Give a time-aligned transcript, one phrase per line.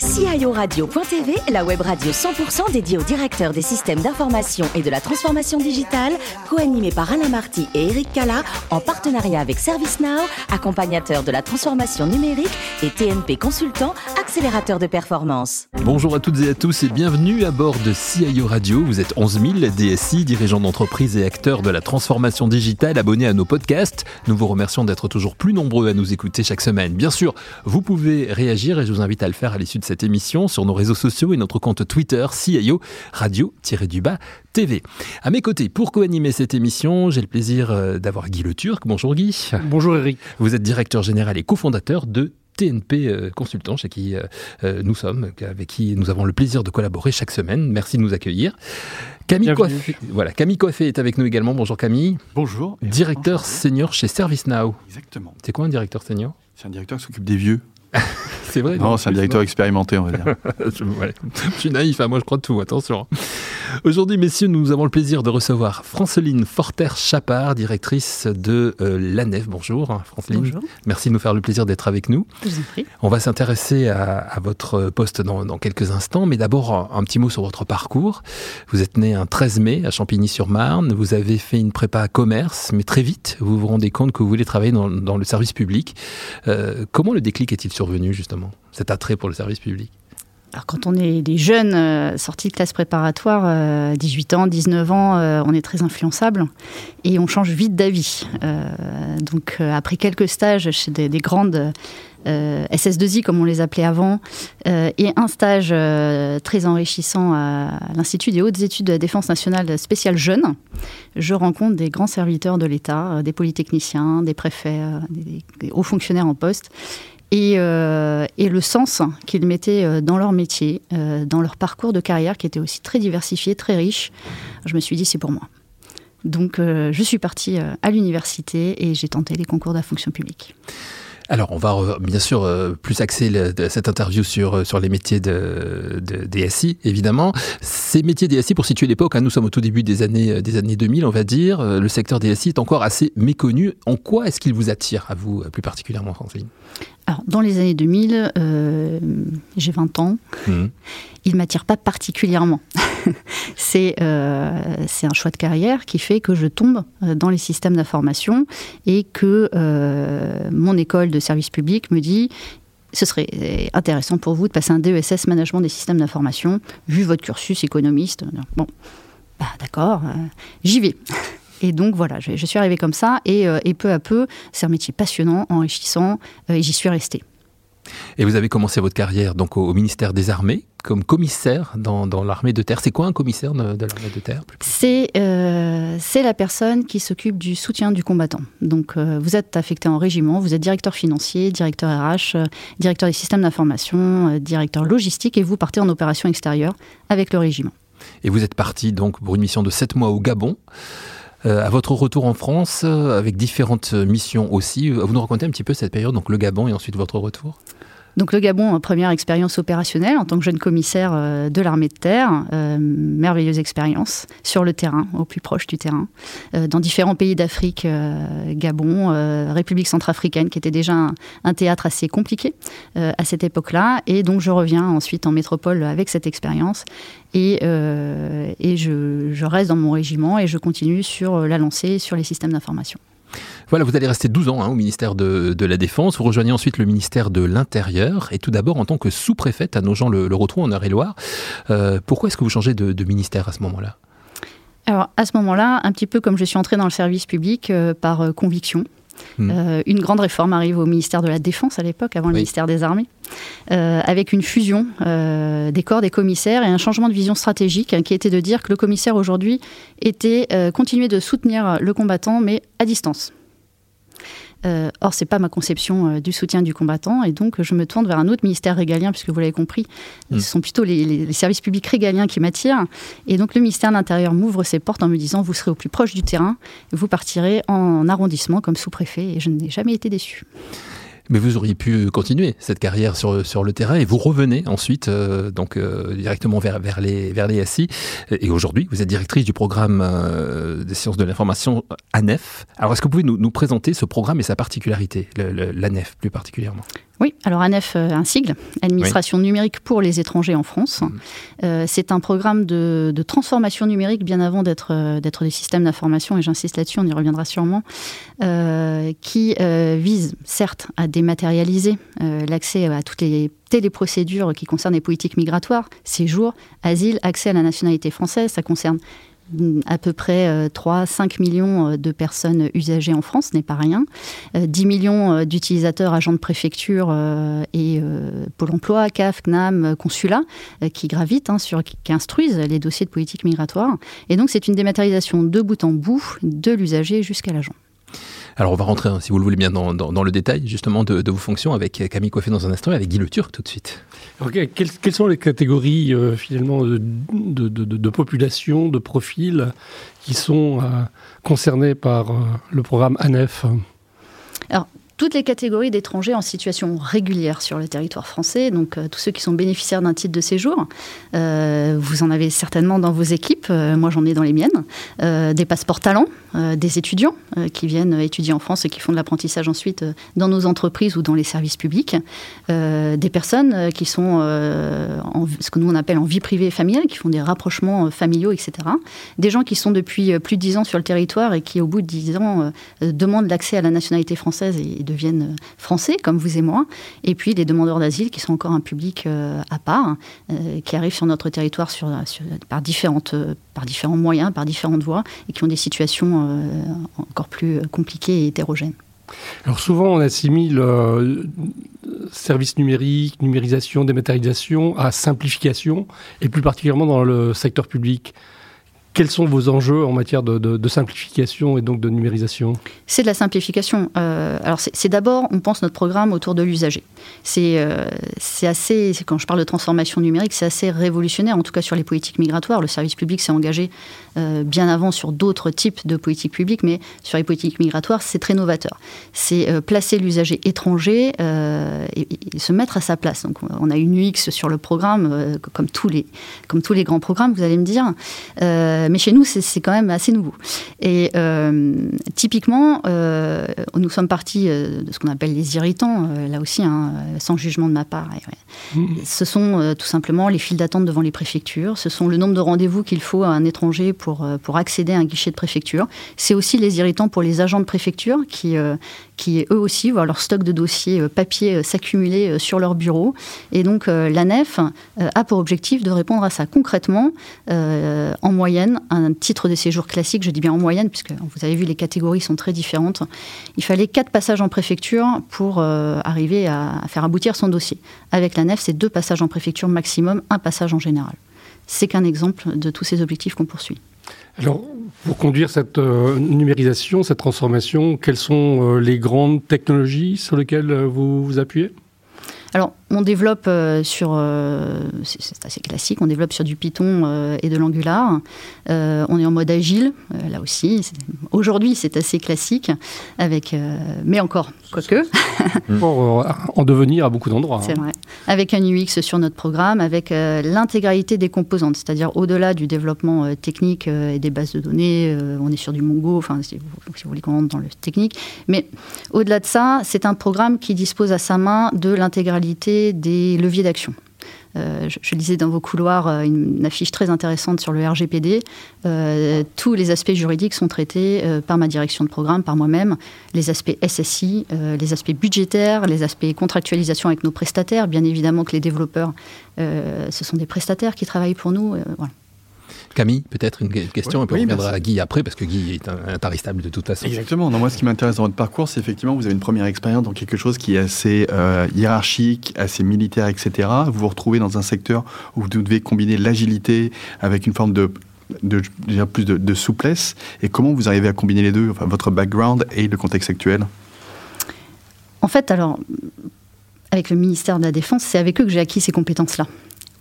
[0.00, 0.07] guys.
[0.18, 5.58] CIORadio.tv, la web radio 100% dédiée aux directeurs des systèmes d'information et de la transformation
[5.58, 6.12] digitale,
[6.50, 12.06] co-animée par Alain Marty et Eric Cala, en partenariat avec ServiceNow, accompagnateur de la transformation
[12.06, 12.50] numérique
[12.82, 15.68] et TNP Consultant, accélérateur de performance.
[15.84, 18.82] Bonjour à toutes et à tous et bienvenue à bord de CIO Radio.
[18.84, 23.34] Vous êtes 11 000 DSI, dirigeants d'entreprise et acteurs de la transformation digitale abonnés à
[23.34, 24.04] nos podcasts.
[24.26, 26.94] Nous vous remercions d'être toujours plus nombreux à nous écouter chaque semaine.
[26.94, 29.84] Bien sûr, vous pouvez réagir et je vous invite à le faire à l'issue de
[29.84, 30.07] cette émission
[30.48, 32.80] sur nos réseaux sociaux et notre compte Twitter CIO
[33.12, 34.18] Radio-du-bas
[34.52, 34.82] TV.
[35.22, 38.86] À mes côtés, pour co-animer cette émission, j'ai le plaisir euh, d'avoir Guy Le Turc.
[38.86, 39.50] Bonjour Guy.
[39.64, 40.18] Bonjour Eric.
[40.38, 45.32] Vous êtes directeur général et cofondateur de TNP euh, Consultant, chez qui euh, nous sommes,
[45.42, 47.70] avec qui nous avons le plaisir de collaborer chaque semaine.
[47.70, 48.56] Merci de nous accueillir.
[49.26, 51.54] Camille Coiffé, voilà, Camille Coiffé est avec nous également.
[51.54, 52.16] Bonjour Camille.
[52.34, 52.78] Bonjour.
[52.80, 54.74] Directeur senior chez ServiceNow.
[54.86, 55.34] Exactement.
[55.44, 56.32] C'est quoi un directeur senior?
[56.56, 57.60] C'est un directeur qui s'occupe des vieux.
[58.44, 58.78] C'est vrai.
[58.78, 60.24] Non, c'est un directeur expérimenté, on va dire.
[60.60, 60.84] je,
[61.54, 63.06] je, suis naïf, hein, moi je crois de tout, attention.
[63.84, 69.48] Aujourd'hui, messieurs, nous avons le plaisir de recevoir Franceline Forter-Chapard, directrice de euh, l'ANEF.
[69.48, 70.40] Bonjour, hein, Franceline.
[70.40, 70.62] Bonjour.
[70.86, 72.26] Merci de nous faire le plaisir d'être avec nous.
[72.42, 72.86] Je vous en prie.
[73.02, 77.04] On va s'intéresser à, à, votre poste dans, dans, quelques instants, mais d'abord un, un,
[77.04, 78.22] petit mot sur votre parcours.
[78.68, 80.92] Vous êtes né un 13 mai à Champigny-sur-Marne.
[80.92, 84.22] Vous avez fait une prépa à commerce, mais très vite, vous vous rendez compte que
[84.22, 85.94] vous voulez travailler dans, dans le service public.
[86.46, 89.92] Euh, comment le déclic est-il survenu, justement, cet attrait pour le service public?
[90.66, 95.16] Quand on est des jeunes euh, sortis de classe préparatoire, euh, 18 ans, 19 ans,
[95.16, 96.46] euh, on est très influençable
[97.04, 98.26] et on change vite d'avis.
[98.42, 98.64] Euh,
[99.20, 101.72] donc après quelques stages chez des, des grandes
[102.26, 104.20] SS2I comme on les appelait avant,
[104.66, 105.68] et un stage
[106.42, 110.54] très enrichissant à l'Institut des hautes études de la défense nationale spéciale jeune,
[111.16, 116.34] je rencontre des grands serviteurs de l'État, des polytechniciens, des préfets, des hauts fonctionnaires en
[116.34, 116.70] poste
[117.30, 122.00] et, euh, et, le sens qu'ils mettaient dans leur métier, euh, dans leur parcours de
[122.00, 124.12] carrière qui était aussi très diversifié, très riche.
[124.64, 125.42] Je me suis dit, c'est pour moi.
[126.24, 130.10] Donc, euh, je suis partie à l'université et j'ai tenté les concours de la fonction
[130.10, 130.54] publique.
[131.30, 133.30] Alors, on va bien sûr euh, plus axer
[133.68, 137.34] cette interview sur, euh, sur les métiers de, de, DSI, évidemment.
[137.60, 140.56] Ces métiers DSI, pour situer l'époque, hein, nous sommes au tout début des années, des
[140.56, 141.62] années 2000, on va dire.
[141.62, 143.74] Le secteur DSI est encore assez méconnu.
[143.84, 146.46] En quoi est-ce qu'il vous attire, à vous, plus particulièrement, Francine?
[147.08, 149.00] Alors, dans les années 2000, euh,
[149.56, 150.18] j'ai 20 ans.
[150.46, 150.66] Mmh.
[151.24, 152.60] Il ne m'attire pas particulièrement.
[153.56, 158.44] c'est euh, un choix de carrière qui fait que je tombe dans les systèmes d'information
[158.84, 162.28] et que euh, mon école de service public me dit
[162.92, 167.22] ce serait intéressant pour vous de passer un DESS management des systèmes d'information, vu votre
[167.22, 168.24] cursus économiste.
[168.54, 168.66] Bon,
[169.38, 170.02] bah, d'accord,
[170.62, 170.94] j'y vais.
[171.62, 174.26] Et donc voilà, je, je, suis arrivée comme ça, et, euh, et peu à peu,
[174.52, 176.18] c'est un métier passionnant, enrichissant,
[176.50, 177.22] euh, et j'y suis restée.
[178.18, 182.06] Et vous avez commencé votre carrière donc au, au ministère des Armées comme commissaire dans,
[182.06, 182.80] dans l'armée de terre.
[182.80, 187.36] C'est quoi un commissaire de, de l'armée de terre C'est euh, la personne qui s'occupe
[187.36, 188.40] du soutien du combattant.
[188.62, 192.46] Donc euh, vous êtes affecté en régiment, vous êtes directeur financier, directeur RH, euh,
[192.78, 196.74] directeur des systèmes d'information, directeur logistique, et vous partez en opération extérieure
[197.08, 197.72] avec le régiment.
[198.22, 200.56] Et vous êtes parti donc pour une mission de 7 mois au Gabon.
[201.46, 205.50] Euh, à votre retour en France, euh, avec différentes missions aussi, vous nous racontez un
[205.50, 207.58] petit peu cette période, donc le Gabon et ensuite votre retour?
[208.16, 211.94] Donc le Gabon, première expérience opérationnelle en tant que jeune commissaire euh, de l'armée de
[211.94, 216.08] terre, euh, merveilleuse expérience sur le terrain, au plus proche du terrain,
[216.54, 217.86] euh, dans différents pays d'Afrique,
[218.50, 219.08] Gabon,
[219.52, 220.94] République centrafricaine, qui était déjà
[221.44, 222.54] un, théâtre assez compliqué
[222.94, 224.02] à cette époque-là.
[224.06, 226.84] Et donc je reviens ensuite en métropole avec cette expérience
[227.34, 232.24] et, et je reste dans mon régiment et je continue sur la lancée, sur les
[232.24, 232.98] systèmes d'information.
[233.68, 236.18] Voilà, vous allez rester 12 ans hein, au ministère de, la Défense.
[236.18, 238.28] Vous rejoignez ensuite le ministère de l'Intérieur.
[238.32, 241.14] Et tout d'abord, en tant que sous-préfète à Nogent-le-Rotrou en Eure-et-Loire.
[241.70, 243.96] Euh, pourquoi est-ce que vous changez de, de ministère à ce moment-là?
[244.86, 247.68] Alors, à ce moment-là, un petit peu comme je suis entrée dans le service public
[247.68, 248.84] euh, par euh, conviction.
[249.38, 249.50] Mmh.
[249.50, 252.32] Euh, une grande réforme arrive au ministère de la Défense à l'époque, avant oui.
[252.32, 253.06] le ministère des Armées,
[253.70, 257.94] euh, avec une fusion euh, des corps des commissaires et un changement de vision stratégique
[257.94, 259.60] hein, qui était de dire que le commissaire aujourd'hui
[260.00, 263.32] était continuer de soutenir le combattant, mais à distance.
[264.66, 267.86] Euh, or, c'est pas ma conception euh, du soutien du combattant, et donc je me
[267.86, 269.86] tourne vers un autre ministère régalien, puisque vous l'avez compris,
[270.30, 270.40] mmh.
[270.40, 272.84] ce sont plutôt les, les, les, services publics régaliens qui m'attirent.
[273.26, 275.74] Et donc le ministère de l'Intérieur m'ouvre ses portes en me disant vous serez au
[275.76, 276.56] plus proche du terrain,
[276.92, 280.44] vous partirez en arrondissement comme sous-préfet, et je n'ai jamais été déçu.
[281.30, 285.08] Mais vous auriez pu continuer cette carrière sur, sur le terrain et vous revenez ensuite
[285.08, 287.88] euh, donc euh, directement vers, vers, les, vers les SI.
[288.30, 292.66] Et aujourd'hui, vous êtes directrice du programme euh, des sciences de l'information ANEF.
[292.76, 296.30] Alors, est-ce que vous pouvez nous, nous, présenter ce programme et sa particularité, l'ANEF plus
[296.30, 296.82] particulièrement?
[297.20, 301.00] Oui, alors ANEF, euh, un sigle, Administration numérique pour les étrangers en France.
[301.00, 301.08] Mmh.
[301.64, 306.38] Euh, c'est un programme de, transformation numérique bien avant d'être euh, d'être des systèmes d'information,
[306.38, 307.82] et j'insiste là-dessus, on y reviendra sûrement,
[309.20, 309.54] qui
[309.98, 316.54] vise certes à dématérialiser l'accès à toutes les téléprocédures qui concernent les politiques migratoires, séjour,
[316.82, 318.98] asile, accès à la nationalité française, ça concerne
[319.86, 323.74] à peu près 3-5 euh, millions euh, de personnes usagées en France, ce n'est pas
[323.74, 324.04] rien.
[324.54, 327.14] 10 euh, millions d'utilisateurs, agents de préfecture
[327.72, 328.00] et
[328.56, 330.42] Pôle emploi, CAF, CNAM, consulat,
[330.92, 333.96] qui gravitent, hein, sur, qui instruisent les dossiers de politique migratoire.
[334.28, 337.74] Et donc c'est une dématérialisation de bout en bout de l'usager jusqu'à l'agent.
[338.60, 341.36] Alors on va rentrer, si vous le voulez bien, dans, le détail justement de, vos
[341.36, 344.04] fonctions avec Camille Coiffé dans un instant et avec Guy Le Turc tout de suite.
[344.74, 349.72] quelles, sont les catégories euh, finalement de, population, de profils
[350.22, 351.04] qui sont euh,
[351.44, 352.34] concernés par euh,
[352.72, 353.64] le programme ANEF
[354.70, 354.88] Alors,
[355.18, 359.32] toutes les catégories d'étrangers en situation régulière sur le territoire français, donc euh, tous ceux
[359.32, 360.86] qui sont bénéficiaires d'un titre de séjour.
[361.34, 364.84] Euh, vous en avez certainement dans vos équipes, euh, moi j'en ai dans les miennes.
[365.18, 367.34] des passeports talents, des étudiants
[367.72, 370.04] qui viennent étudier en France et qui font de l'apprentissage ensuite
[370.36, 372.16] dans nos entreprises ou dans les services publics.
[372.68, 377.06] des personnes qui sont en, ce que nous on appelle en vie privée et familiale,
[377.06, 378.70] qui font des rapprochements familiaux, etc.
[379.38, 381.86] Des gens qui sont depuis plus de dix ans sur le territoire et qui au
[381.86, 384.76] bout de dix ans demandent l'accès à la nationalité française
[385.08, 386.86] deviennent français, comme vous et moi,
[387.24, 390.16] et puis les demandeurs d'asile qui sont encore un public euh, à part,
[390.50, 391.90] euh, qui arrivent sur notre territoire
[392.68, 393.34] par, différentes,
[393.74, 396.82] par différents moyens, par différentes voies, et qui ont des situations euh,
[397.18, 398.94] encore plus compliquées et hétérogènes.
[399.66, 400.82] Alors souvent on assimile
[402.32, 406.06] service numérique, numérisation, dématérialisation à simplification,
[406.40, 408.32] et plus particulièrement dans le secteur public.
[409.18, 412.74] Quels sont vos enjeux en matière de, simplification et donc de numérisation
[413.08, 414.12] C'est de la simplification.
[414.16, 417.02] Euh, alors c'est d'abord, on pense notre programme autour de l'usager.
[417.42, 418.06] C'est euh,
[418.62, 422.04] assez, quand je parle de transformation numérique, c'est assez révolutionnaire, en tout cas sur les
[422.04, 422.80] politiques migratoires.
[422.80, 423.90] Le service public s'est engagé
[424.36, 428.38] euh, bien avant sur d'autres types de politiques publiques, mais sur les politiques migratoires, c'est
[428.38, 429.00] très novateur.
[429.32, 433.42] C'est placer l'usager étranger et, se mettre à sa place.
[433.42, 436.24] Donc on a une UX sur le programme, comme, tous les,
[436.68, 438.14] comme tous les grands programmes, vous allez me dire.
[439.08, 440.54] Mais chez nous, c'est quand même assez nouveau.
[441.00, 441.94] Et euh,
[442.34, 443.66] typiquement, euh,
[443.96, 447.92] nous sommes partis de ce qu'on appelle les irritants, là aussi, hein, sans jugement de
[447.92, 448.28] ma part.
[448.94, 449.06] Mmh.
[449.24, 452.60] Ce sont tout simplement les files d'attente devant les préfectures, ce sont le nombre de
[452.60, 456.06] rendez-vous qu'il faut à un étranger pour, pour accéder à un guichet de préfecture.
[456.36, 458.76] C'est aussi les irritants pour les agents de préfecture qui,
[459.36, 463.34] qui eux aussi voient leur stock de dossiers papier s'accumuler sur leur bureau.
[463.72, 464.80] Et donc la NEF
[465.16, 467.30] a pour objectif de répondre à ça concrètement,
[467.68, 471.74] en moyenne un titre de séjour classique, je dis bien en moyenne, puisque vous avez
[471.74, 473.22] vu, les catégories sont très différentes.
[473.76, 477.98] Il fallait quatre passages en préfecture pour euh, arriver à, faire aboutir son dossier.
[478.32, 481.34] Avec la nef, c'est deux passages en préfecture maximum, un passage en général.
[481.86, 484.00] C'est qu'un exemple de tous ces objectifs qu'on poursuit.
[484.58, 484.82] Alors,
[485.24, 490.92] pour conduire cette euh, numérisation, cette transformation, quelles sont euh, les grandes technologies sur lesquelles
[490.92, 491.92] vous vous appuyez?
[492.74, 497.56] Alors, on développe euh, sur, euh, c'est assez classique, on développe sur du Python euh,
[497.62, 498.40] et de l'Angular.
[498.88, 500.12] on est en mode agile,
[500.50, 501.10] là aussi.
[501.50, 502.90] Aujourd'hui, c'est assez classique,
[503.38, 503.74] avec,
[504.24, 505.26] mais encore, quoique.
[506.76, 507.80] en devenir à beaucoup d'endroits.
[507.82, 508.02] C'est hein.
[508.02, 508.12] vrai.
[508.46, 514.08] Avec un UX sur notre programme, avec l'intégralité des composantes, c'est-à-dire au-delà du développement technique
[514.08, 516.84] et des bases de données, on est sur du Mongo, enfin, si vous,
[517.14, 518.38] si vous voulez qu'on rentre dans le technique.
[518.68, 518.86] Mais
[519.32, 523.82] au-delà de ça, c'est un programme qui dispose à sa main de l'intégralité des leviers
[523.82, 524.14] d'action.
[524.76, 528.60] Euh, je, lisais dans vos couloirs euh, une, affiche très intéressante sur le RGPD.
[529.06, 533.16] Euh, tous les aspects juridiques sont traités par ma direction de programme, par moi-même.
[533.54, 538.08] Les aspects SSI, les aspects budgétaires, les aspects contractualisation avec nos prestataires.
[538.08, 539.32] Bien évidemment que les développeurs,
[539.78, 541.96] ce sont des prestataires qui travaillent pour nous.
[542.16, 542.32] voilà.
[543.18, 546.08] Camille, peut-être une question, et puis on reviendra à Guy après, parce que Guy est
[546.08, 547.26] intarissable de toute façon.
[547.26, 547.68] Exactement.
[547.68, 550.32] moi, ce qui m'intéresse dans votre parcours, c'est effectivement, vous avez une première expérience dans
[550.32, 553.88] quelque chose qui est assez euh, hiérarchique, assez militaire, etc.
[554.06, 555.24] Vous vous retrouvez dans un secteur
[555.56, 557.10] où vous devez combiner l'agilité
[557.40, 558.08] avec une forme de
[558.62, 558.80] de,
[559.24, 563.08] plus de, souplesse et comment vous arrivez à combiner les deux, enfin, votre background et
[563.08, 563.84] le contexte actuel?
[565.42, 565.98] En fait, alors,
[567.10, 569.66] avec le ministère de la Défense, c'est avec eux que j'ai acquis ces compétences-là.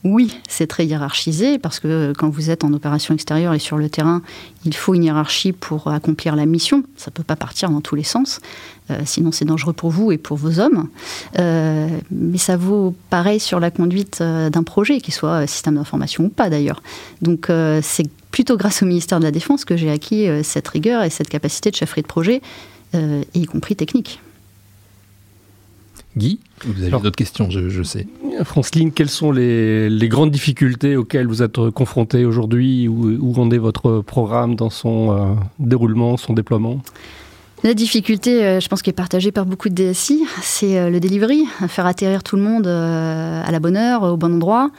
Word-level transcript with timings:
Oui, 0.03 0.37
c'est 0.47 0.67
très 0.67 0.85
hiérarchisé 0.85 1.57
parce 1.57 1.79
que 1.79 2.13
quand 2.17 2.29
vous 2.29 2.49
êtes 2.49 2.63
en 2.63 2.71
opération 2.71 3.13
extérieure 3.13 3.53
et 3.53 3.59
sur 3.59 3.77
le 3.77 3.89
terrain, 3.89 4.21
il 4.63 4.75
faut 4.75 4.93
une 4.93 5.03
hiérarchie 5.03 5.53
pour 5.53 5.87
accomplir 5.87 6.35
la 6.35 6.45
mission. 6.45 6.83
Ça 6.95 7.09
ne 7.09 7.13
peut 7.13 7.23
pas 7.23 7.35
partir 7.35 7.71
dans 7.71 7.81
tous 7.81 7.95
les 7.95 8.03
sens, 8.03 8.39
euh, 8.91 9.01
sinon 9.05 9.31
c'est 9.31 9.45
dangereux 9.45 9.73
pour 9.73 9.89
vous 9.89 10.11
et 10.11 10.17
pour 10.17 10.37
vos 10.37 10.59
hommes. 10.59 10.87
Euh, 11.39 11.87
mais 12.11 12.37
ça 12.37 12.57
vaut 12.57 12.95
pareil 13.09 13.39
sur 13.39 13.59
la 13.59 13.71
conduite 13.71 14.19
euh, 14.21 14.49
d'un 14.49 14.63
projet, 14.63 15.01
qu'il 15.01 15.13
soit 15.13 15.47
système 15.47 15.75
d'information 15.75 16.25
ou 16.25 16.29
pas 16.29 16.49
d'ailleurs. 16.49 16.81
Donc 17.21 17.49
c'est 17.81 18.07
plutôt 18.31 18.55
grâce 18.55 18.83
au 18.83 18.85
ministère 18.85 19.19
de 19.19 19.23
la 19.23 19.31
Défense 19.31 19.65
que 19.65 19.75
j'ai 19.75 19.89
acquis 19.89 20.27
cette 20.43 20.67
rigueur 20.67 21.03
et 21.03 21.09
cette 21.09 21.29
capacité 21.29 21.71
de 21.71 21.75
chefferie 21.75 22.03
de 22.03 22.07
projet, 22.07 22.41
y 23.33 23.45
compris 23.45 23.75
technique. 23.75 24.19
Guy, 26.17 26.39
vous 26.65 26.81
avez 26.81 26.91
d'autres 26.91 27.11
questions, 27.11 27.49
je, 27.49 27.83
sais. 27.83 28.07
Franceline, 28.43 28.91
quelles 28.91 29.09
sont 29.09 29.31
les, 29.31 30.07
grandes 30.09 30.31
difficultés 30.31 30.95
auxquelles 30.95 31.27
vous 31.27 31.43
êtes 31.43 31.69
confronté 31.69 32.25
aujourd'hui 32.25 32.87
où, 32.87 33.17
où 33.19 33.39
en 33.39 33.51
est 33.51 33.57
votre 33.57 34.01
programme 34.01 34.55
dans 34.55 34.69
son 34.69 35.11
euh, 35.11 35.33
déroulement, 35.59 36.17
son 36.17 36.33
déploiement? 36.33 36.81
La 37.63 37.73
difficulté, 37.73 38.43
euh, 38.43 38.59
je 38.59 38.67
pense, 38.67 38.81
qui 38.81 38.89
est 38.89 38.93
partagée 38.93 39.31
par 39.31 39.45
beaucoup 39.45 39.69
de 39.69 39.75
DSI, 39.75 40.23
c'est 40.41 40.77
euh, 40.77 40.89
le 40.89 40.99
delivery, 40.99 41.45
faire 41.67 41.85
atterrir 41.85 42.23
tout 42.23 42.35
le 42.35 42.41
monde 42.41 42.67
à 42.67 43.49
la 43.51 43.59
bonne 43.59 43.77
heure, 43.77 44.03
au 44.03 44.17
bon 44.17 44.33
endroit, 44.33 44.71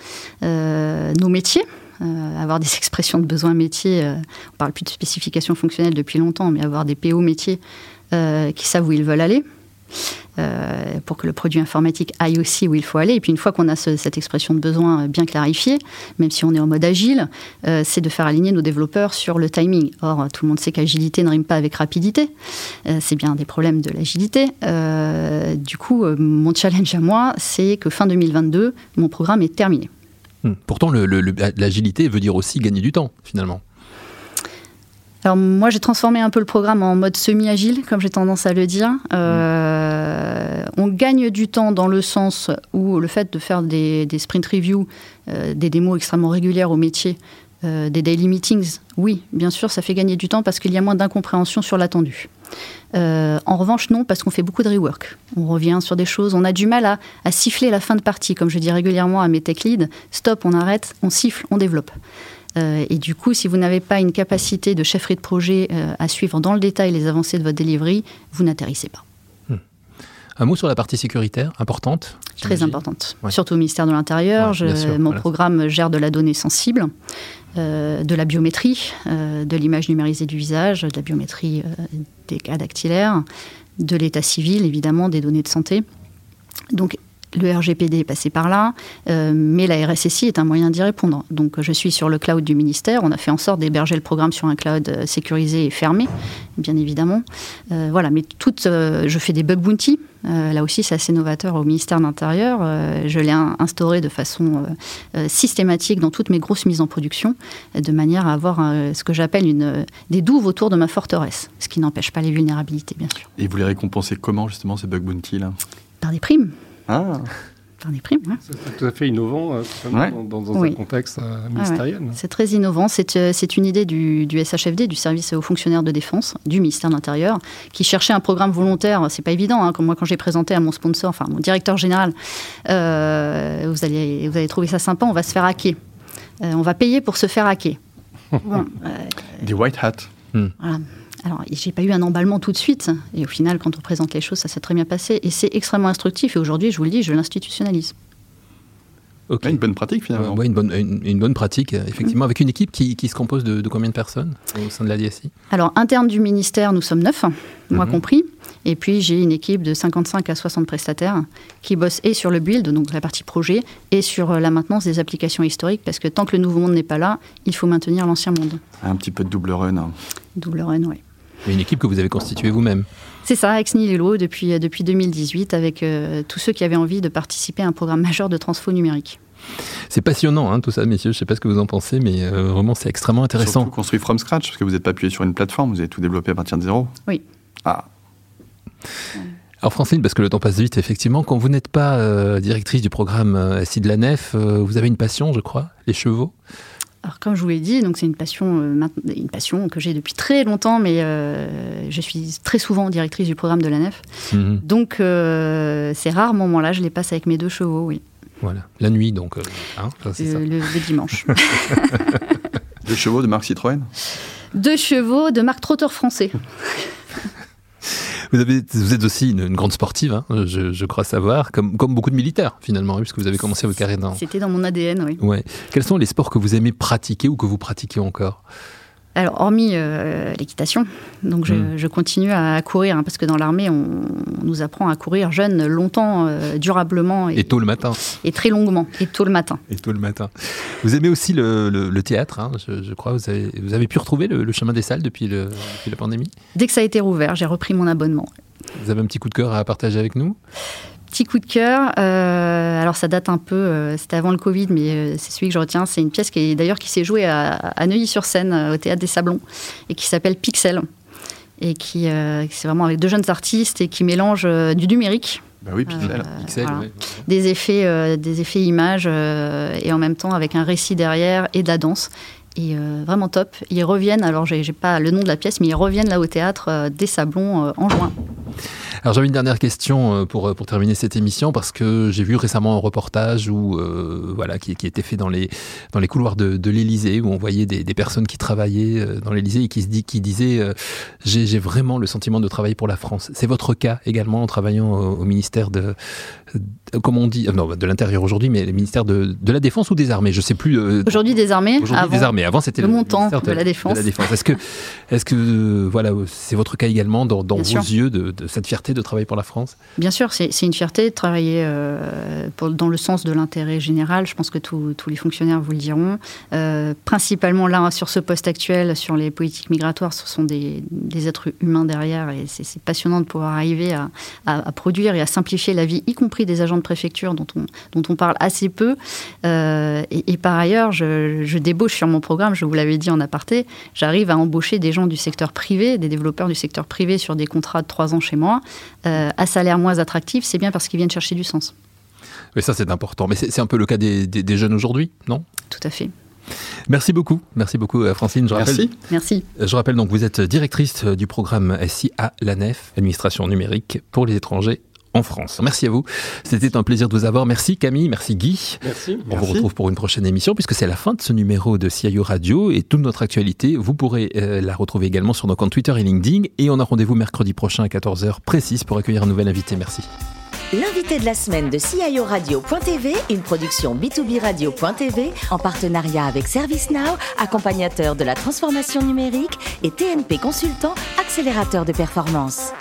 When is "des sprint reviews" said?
43.63-44.87